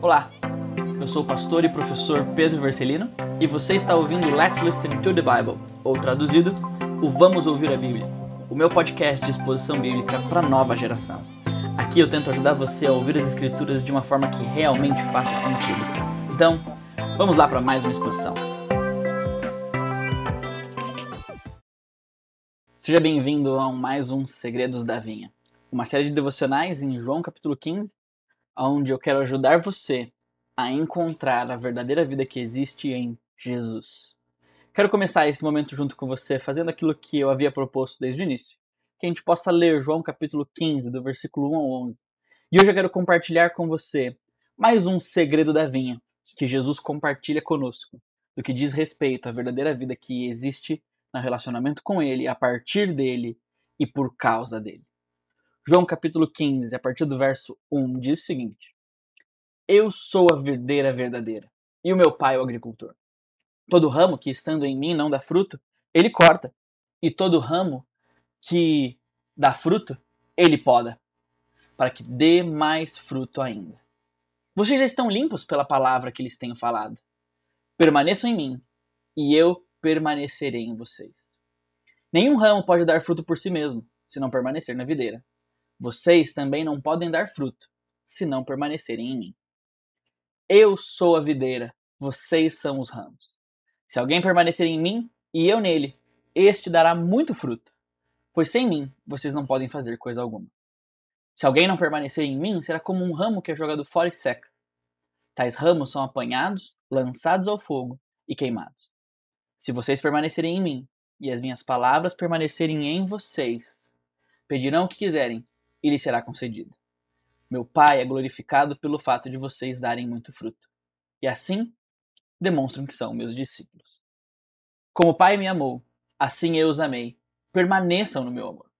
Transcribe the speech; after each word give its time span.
Olá, 0.00 0.30
eu 1.00 1.08
sou 1.08 1.24
o 1.24 1.26
pastor 1.26 1.64
e 1.64 1.68
professor 1.68 2.24
Pedro 2.36 2.60
Vercelino 2.60 3.10
e 3.40 3.48
você 3.48 3.74
está 3.74 3.96
ouvindo 3.96 4.32
Let's 4.32 4.62
Listen 4.62 5.02
to 5.02 5.12
the 5.12 5.20
Bible, 5.20 5.58
ou 5.82 5.98
traduzido, 5.98 6.54
o 7.02 7.10
Vamos 7.10 7.48
Ouvir 7.48 7.72
a 7.72 7.76
Bíblia, 7.76 8.06
o 8.48 8.54
meu 8.54 8.68
podcast 8.68 9.24
de 9.24 9.32
exposição 9.32 9.80
bíblica 9.80 10.20
para 10.28 10.40
nova 10.40 10.76
geração. 10.76 11.20
Aqui 11.76 11.98
eu 11.98 12.08
tento 12.08 12.30
ajudar 12.30 12.52
você 12.52 12.86
a 12.86 12.92
ouvir 12.92 13.16
as 13.16 13.26
escrituras 13.26 13.84
de 13.84 13.90
uma 13.90 14.00
forma 14.00 14.28
que 14.28 14.44
realmente 14.44 15.02
faça 15.10 15.32
sentido. 15.32 15.80
Então, 16.32 16.60
vamos 17.16 17.36
lá 17.36 17.48
para 17.48 17.60
mais 17.60 17.82
uma 17.82 17.92
exposição. 17.92 18.34
Seja 22.76 22.98
bem-vindo 23.02 23.58
a 23.58 23.72
mais 23.72 24.10
um 24.10 24.28
Segredos 24.28 24.84
da 24.84 25.00
Vinha, 25.00 25.32
uma 25.72 25.84
série 25.84 26.04
de 26.04 26.12
devocionais 26.12 26.84
em 26.84 27.00
João 27.00 27.20
capítulo 27.20 27.56
15, 27.56 27.97
onde 28.66 28.92
eu 28.92 28.98
quero 28.98 29.20
ajudar 29.20 29.60
você 29.60 30.10
a 30.56 30.70
encontrar 30.70 31.50
a 31.50 31.56
verdadeira 31.56 32.04
vida 32.04 32.26
que 32.26 32.40
existe 32.40 32.90
em 32.90 33.16
Jesus. 33.36 34.14
Quero 34.74 34.88
começar 34.88 35.28
esse 35.28 35.42
momento 35.42 35.76
junto 35.76 35.94
com 35.94 36.06
você 36.06 36.38
fazendo 36.38 36.70
aquilo 36.70 36.94
que 36.94 37.20
eu 37.20 37.30
havia 37.30 37.52
proposto 37.52 37.98
desde 38.00 38.22
o 38.22 38.24
início, 38.24 38.56
que 38.98 39.06
a 39.06 39.08
gente 39.08 39.22
possa 39.22 39.50
ler 39.50 39.80
João 39.80 40.02
capítulo 40.02 40.48
15, 40.56 40.90
do 40.90 41.02
versículo 41.02 41.52
1 41.52 41.56
ao 41.56 41.70
11. 41.88 41.98
E 42.50 42.60
hoje 42.60 42.70
eu 42.70 42.74
quero 42.74 42.90
compartilhar 42.90 43.50
com 43.50 43.68
você 43.68 44.16
mais 44.56 44.86
um 44.86 44.98
segredo 44.98 45.52
da 45.52 45.66
vinha 45.66 46.00
que 46.38 46.46
Jesus 46.46 46.78
compartilha 46.78 47.42
conosco, 47.42 48.00
do 48.36 48.44
que 48.44 48.52
diz 48.52 48.72
respeito 48.72 49.28
à 49.28 49.32
verdadeira 49.32 49.74
vida 49.74 49.96
que 49.96 50.28
existe 50.28 50.80
no 51.12 51.20
relacionamento 51.20 51.82
com 51.82 52.00
Ele, 52.00 52.28
a 52.28 52.34
partir 52.34 52.94
dele 52.94 53.36
e 53.78 53.84
por 53.84 54.16
causa 54.16 54.60
dele. 54.60 54.84
João 55.70 55.84
capítulo 55.84 56.26
15, 56.26 56.74
a 56.74 56.78
partir 56.78 57.04
do 57.04 57.18
verso 57.18 57.54
1, 57.70 58.00
diz 58.00 58.22
o 58.22 58.24
seguinte: 58.24 58.74
Eu 59.68 59.90
sou 59.90 60.28
a 60.32 60.40
videira 60.40 60.94
verdadeira, 60.94 61.52
e 61.84 61.92
o 61.92 61.96
meu 61.96 62.10
pai 62.10 62.36
é 62.36 62.38
o 62.38 62.42
agricultor. 62.42 62.94
Todo 63.68 63.90
ramo 63.90 64.16
que 64.16 64.30
estando 64.30 64.64
em 64.64 64.74
mim 64.74 64.94
não 64.94 65.10
dá 65.10 65.20
fruto, 65.20 65.60
ele 65.92 66.08
corta, 66.08 66.54
e 67.02 67.10
todo 67.10 67.38
ramo 67.38 67.86
que 68.40 68.98
dá 69.36 69.52
fruto, 69.52 69.94
ele 70.34 70.56
poda, 70.56 70.98
para 71.76 71.90
que 71.90 72.02
dê 72.02 72.42
mais 72.42 72.96
fruto 72.96 73.42
ainda. 73.42 73.78
Vocês 74.54 74.80
já 74.80 74.86
estão 74.86 75.10
limpos 75.10 75.44
pela 75.44 75.66
palavra 75.66 76.10
que 76.10 76.22
lhes 76.22 76.38
tenho 76.38 76.56
falado. 76.56 76.96
Permaneçam 77.76 78.30
em 78.30 78.34
mim, 78.34 78.62
e 79.14 79.34
eu 79.34 79.62
permanecerei 79.82 80.62
em 80.62 80.74
vocês. 80.74 81.12
Nenhum 82.10 82.38
ramo 82.38 82.64
pode 82.64 82.86
dar 82.86 83.02
fruto 83.02 83.22
por 83.22 83.36
si 83.36 83.50
mesmo, 83.50 83.86
se 84.06 84.18
não 84.18 84.30
permanecer 84.30 84.74
na 84.74 84.86
videira. 84.86 85.22
Vocês 85.78 86.32
também 86.32 86.64
não 86.64 86.80
podem 86.80 87.10
dar 87.10 87.28
fruto, 87.28 87.68
se 88.04 88.26
não 88.26 88.44
permanecerem 88.44 89.12
em 89.12 89.18
mim. 89.18 89.34
Eu 90.48 90.76
sou 90.76 91.14
a 91.14 91.20
videira, 91.20 91.74
vocês 91.98 92.58
são 92.58 92.80
os 92.80 92.90
ramos. 92.90 93.34
Se 93.86 93.98
alguém 93.98 94.20
permanecer 94.20 94.66
em 94.66 94.80
mim 94.80 95.10
e 95.32 95.46
eu 95.46 95.60
nele, 95.60 95.96
este 96.34 96.68
dará 96.68 96.94
muito 96.94 97.34
fruto, 97.34 97.72
pois 98.32 98.50
sem 98.50 98.68
mim 98.68 98.92
vocês 99.06 99.34
não 99.34 99.46
podem 99.46 99.68
fazer 99.68 99.96
coisa 99.98 100.20
alguma. 100.20 100.46
Se 101.34 101.46
alguém 101.46 101.68
não 101.68 101.76
permanecer 101.76 102.24
em 102.24 102.36
mim, 102.36 102.60
será 102.60 102.80
como 102.80 103.04
um 103.04 103.12
ramo 103.12 103.40
que 103.40 103.52
é 103.52 103.56
jogado 103.56 103.84
fora 103.84 104.08
e 104.08 104.12
seca. 104.12 104.48
Tais 105.34 105.54
ramos 105.54 105.92
são 105.92 106.02
apanhados, 106.02 106.74
lançados 106.90 107.46
ao 107.46 107.60
fogo 107.60 108.00
e 108.26 108.34
queimados. 108.34 108.90
Se 109.56 109.70
vocês 109.70 110.00
permanecerem 110.00 110.56
em 110.56 110.60
mim 110.60 110.88
e 111.20 111.30
as 111.30 111.40
minhas 111.40 111.62
palavras 111.62 112.14
permanecerem 112.14 112.88
em 112.88 113.06
vocês, 113.06 113.92
pedirão 114.48 114.84
o 114.84 114.88
que 114.88 114.96
quiserem 114.96 115.46
e 115.82 115.90
lhe 115.90 115.98
será 115.98 116.22
concedido. 116.22 116.74
Meu 117.50 117.64
Pai 117.64 118.00
é 118.00 118.04
glorificado 118.04 118.76
pelo 118.76 118.98
fato 118.98 119.30
de 119.30 119.36
vocês 119.36 119.80
darem 119.80 120.06
muito 120.06 120.32
fruto. 120.32 120.68
E 121.22 121.26
assim 121.26 121.72
demonstram 122.40 122.86
que 122.86 122.94
são 122.94 123.14
meus 123.14 123.34
discípulos. 123.34 124.00
Como 124.92 125.12
o 125.12 125.14
Pai 125.14 125.36
me 125.36 125.46
amou, 125.46 125.82
assim 126.18 126.56
eu 126.56 126.68
os 126.68 126.78
amei. 126.78 127.16
Permaneçam 127.52 128.24
no 128.24 128.30
meu 128.30 128.48
amor. 128.48 128.70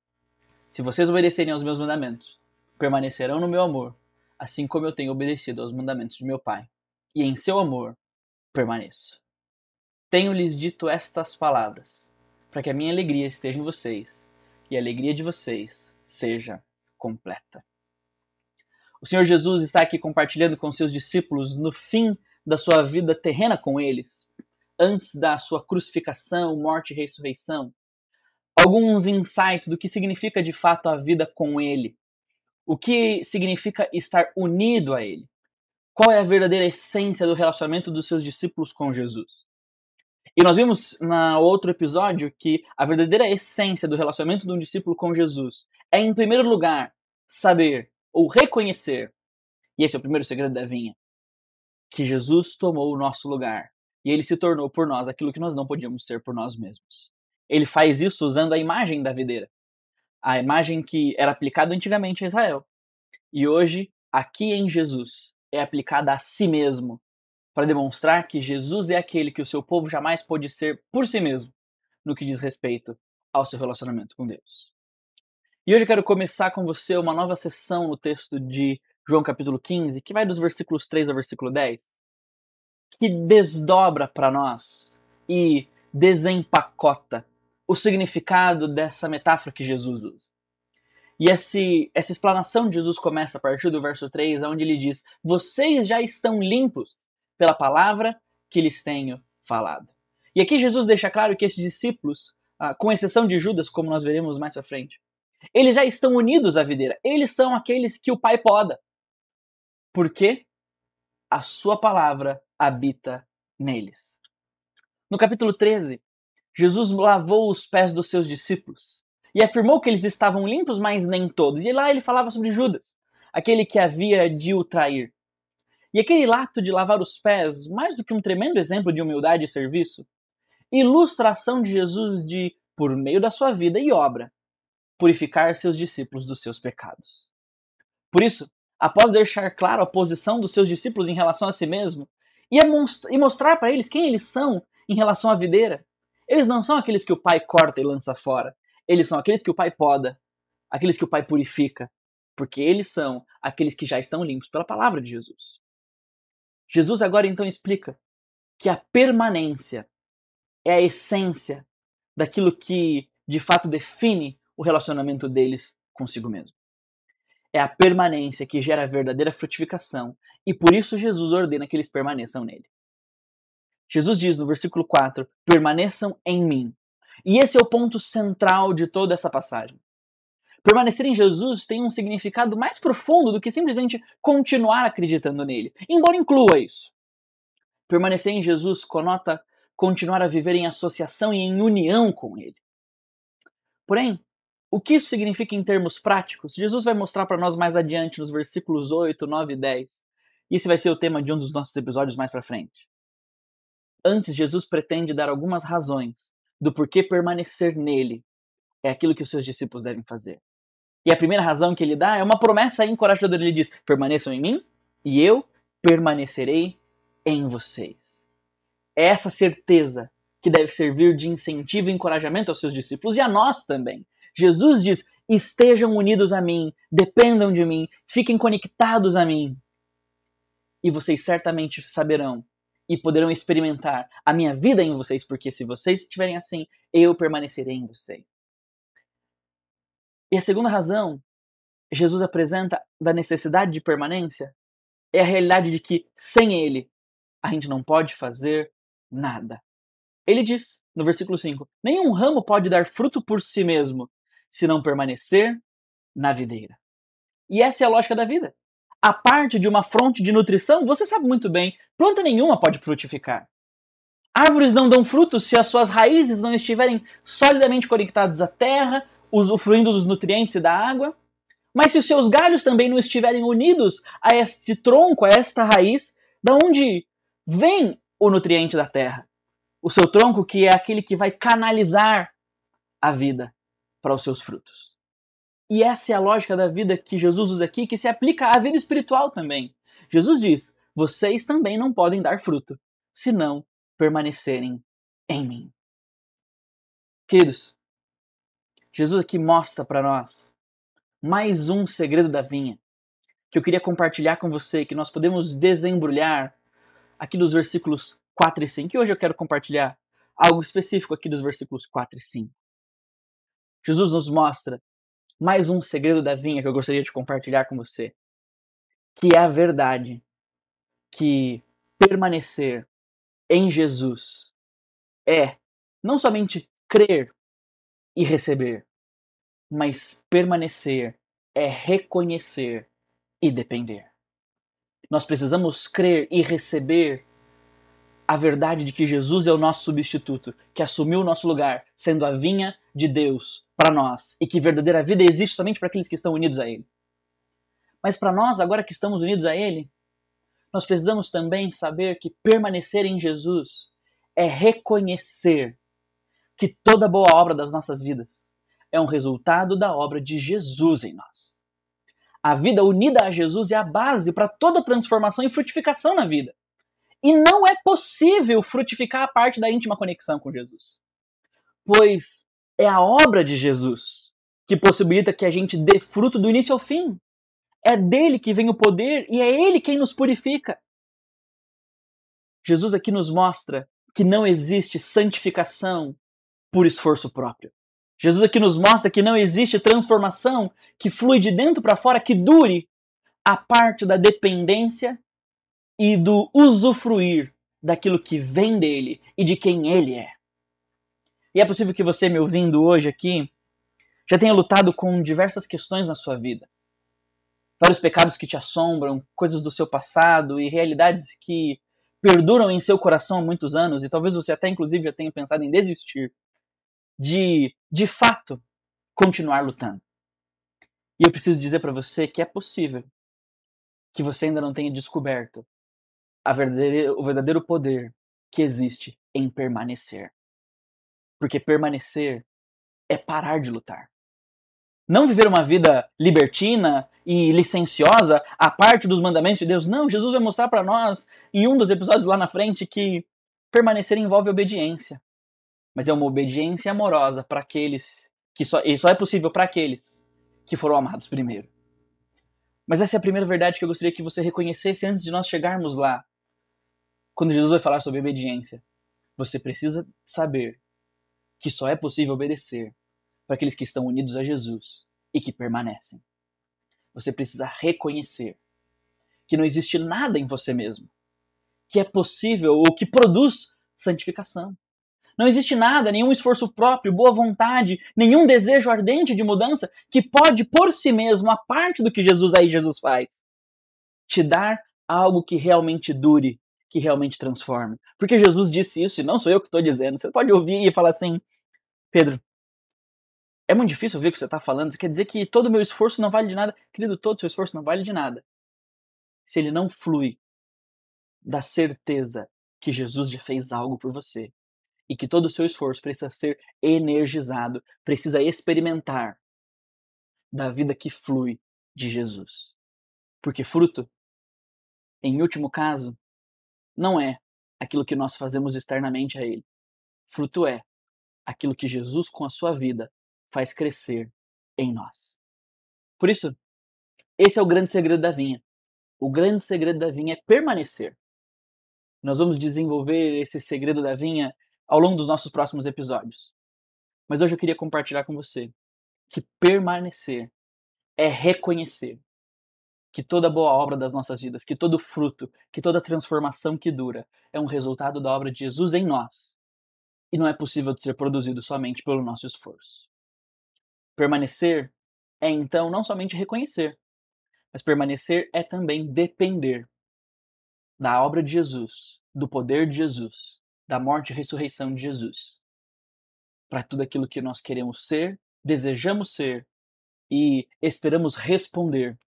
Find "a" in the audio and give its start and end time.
12.71-12.75, 14.77-14.81, 30.89-30.97, 34.95-35.03, 36.19-36.25, 42.77-42.87, 58.53-58.59, 60.23-60.39, 62.23-62.29, 66.13-66.21, 93.37-93.41, 111.31-111.41, 139.83-139.87, 141.49-141.53, 158.69-158.77, 160.75-160.81, 167.61-167.69, 168.83-168.87, 190.21-190.29, 211.13-211.17, 223.21-223.29, 226.33-226.41, 229.17-229.25, 234.25-234.33, 240.37-240.41, 245.21-245.25, 247.43-247.51, 257.87-257.91, 259.01-259.13, 274.23-274.35, 275.25-275.29, 283.01-283.13, 286.17-286.21, 319.39-319.47, 338.27-338.37, 342.27-342.33, 346.59-346.69, 349.45-349.57, 362.43-362.55, 363.25-363.31, 363.77-363.83, 369.23-369.29, 372.87-373.01, 375.47-375.51, 393.45-393.57, 438.59-438.71, 453.19-453.21, 464.37-464.45, 481.49-481.57, 519.39-519.43, 522.45-522.51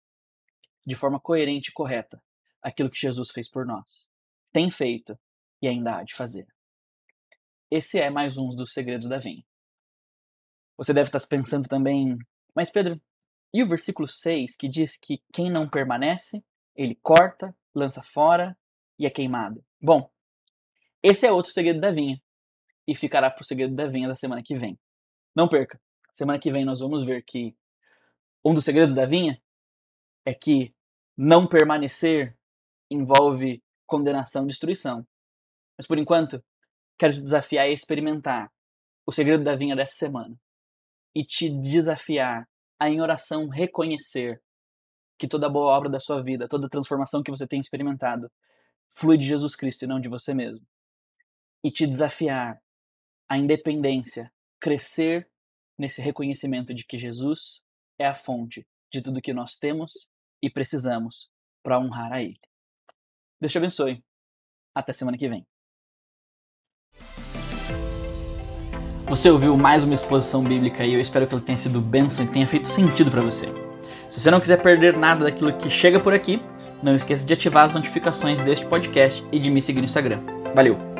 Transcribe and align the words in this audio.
de 0.85 0.95
forma 0.95 1.19
coerente 1.19 1.69
e 1.69 1.73
correta 1.73 2.21
aquilo 2.61 2.89
que 2.89 2.99
Jesus 2.99 3.29
fez 3.29 3.47
por 3.47 3.65
nós, 3.65 4.09
tem 4.51 4.71
feito 4.71 5.17
e 5.61 5.67
ainda 5.67 5.97
há 5.97 6.03
de 6.03 6.15
fazer. 6.15 6.47
Esse 7.69 7.99
é 7.99 8.09
mais 8.09 8.37
um 8.37 8.55
dos 8.55 8.73
segredos 8.73 9.07
da 9.07 9.19
vinha. 9.19 9.45
Você 10.77 10.93
deve 10.93 11.09
estar 11.09 11.25
pensando 11.27 11.69
também, 11.69 12.17
mas 12.55 12.71
Pedro, 12.71 12.99
e 13.53 13.61
o 13.61 13.67
versículo 13.67 14.07
6 14.07 14.55
que 14.55 14.67
diz 14.67 14.97
que 14.97 15.21
quem 15.31 15.51
não 15.51 15.69
permanece, 15.69 16.43
ele 16.75 16.95
corta, 16.95 17.55
lança 17.73 18.01
fora 18.01 18.57
e 18.97 19.05
é 19.05 19.09
queimado. 19.09 19.63
Bom, 19.79 20.09
esse 21.03 21.25
é 21.25 21.31
outro 21.31 21.51
segredo 21.51 21.79
da 21.79 21.91
vinha. 21.91 22.19
E 22.87 22.95
ficará 22.95 23.29
para 23.29 23.41
o 23.41 23.45
segredo 23.45 23.75
da 23.75 23.87
vinha 23.87 24.07
da 24.07 24.15
semana 24.15 24.41
que 24.43 24.57
vem. 24.57 24.77
Não 25.35 25.47
perca. 25.47 25.79
Semana 26.11 26.39
que 26.39 26.51
vem 26.51 26.65
nós 26.65 26.79
vamos 26.79 27.05
ver 27.05 27.23
que 27.23 27.55
um 28.43 28.53
dos 28.53 28.65
segredos 28.65 28.93
da 28.93 29.05
vinha 29.05 29.39
é 30.25 30.33
que 30.33 30.73
não 31.17 31.47
permanecer 31.47 32.35
envolve 32.89 33.63
condenação 33.85 34.43
e 34.43 34.47
destruição. 34.47 35.05
Mas 35.77 35.87
por 35.87 35.97
enquanto, 35.97 36.43
quero 36.97 37.13
te 37.13 37.21
desafiar 37.21 37.65
a 37.65 37.69
experimentar 37.69 38.51
o 39.05 39.11
segredo 39.11 39.43
da 39.43 39.55
vinha 39.55 39.75
dessa 39.75 39.95
semana 39.95 40.35
e 41.15 41.23
te 41.23 41.49
desafiar 41.49 42.47
a 42.79 42.89
em 42.89 43.01
oração 43.01 43.47
reconhecer 43.47 44.41
que 45.17 45.27
toda 45.27 45.49
boa 45.49 45.71
obra 45.77 45.89
da 45.89 45.99
sua 45.99 46.21
vida, 46.21 46.47
toda 46.47 46.69
transformação 46.69 47.21
que 47.21 47.31
você 47.31 47.47
tem 47.47 47.59
experimentado 47.59 48.29
flui 48.93 49.17
de 49.17 49.27
Jesus 49.27 49.55
Cristo 49.55 49.83
e 49.83 49.87
não 49.87 49.99
de 49.99 50.09
você 50.09 50.33
mesmo. 50.33 50.65
E 51.63 51.71
te 51.71 51.85
desafiar 51.85 52.59
a 53.29 53.37
independência, 53.37 54.31
crescer 54.59 55.29
nesse 55.77 56.01
reconhecimento 56.01 56.73
de 56.73 56.83
que 56.85 56.99
Jesus 56.99 57.61
é 57.99 58.05
a 58.05 58.15
fonte 58.15 58.65
de 58.91 59.01
tudo 59.01 59.21
que 59.21 59.33
nós 59.33 59.57
temos 59.57 60.07
e 60.41 60.49
precisamos 60.49 61.29
para 61.63 61.79
honrar 61.79 62.11
a 62.11 62.21
Ele. 62.21 62.39
Deus 63.39 63.51
te 63.51 63.57
abençoe. 63.57 64.03
Até 64.75 64.93
semana 64.93 65.17
que 65.17 65.27
vem. 65.27 65.45
Você 69.07 69.29
ouviu 69.29 69.57
mais 69.57 69.83
uma 69.83 69.93
exposição 69.93 70.43
bíblica 70.43 70.85
e 70.85 70.93
eu 70.93 71.01
espero 71.01 71.27
que 71.27 71.33
ela 71.33 71.43
tenha 71.43 71.57
sido 71.57 71.81
bênção 71.81 72.23
e 72.23 72.31
tenha 72.31 72.47
feito 72.47 72.67
sentido 72.67 73.11
para 73.11 73.21
você. 73.21 73.47
Se 74.09 74.21
você 74.21 74.31
não 74.31 74.39
quiser 74.39 74.61
perder 74.61 74.95
nada 74.95 75.25
daquilo 75.25 75.57
que 75.57 75.69
chega 75.69 75.99
por 75.99 76.13
aqui, 76.13 76.41
não 76.81 76.95
esqueça 76.95 77.25
de 77.25 77.33
ativar 77.33 77.65
as 77.65 77.73
notificações 77.73 78.41
deste 78.41 78.65
podcast 78.65 79.23
e 79.31 79.39
de 79.39 79.49
me 79.49 79.61
seguir 79.61 79.81
no 79.81 79.85
Instagram. 79.85 80.21
Valeu! 80.55 80.90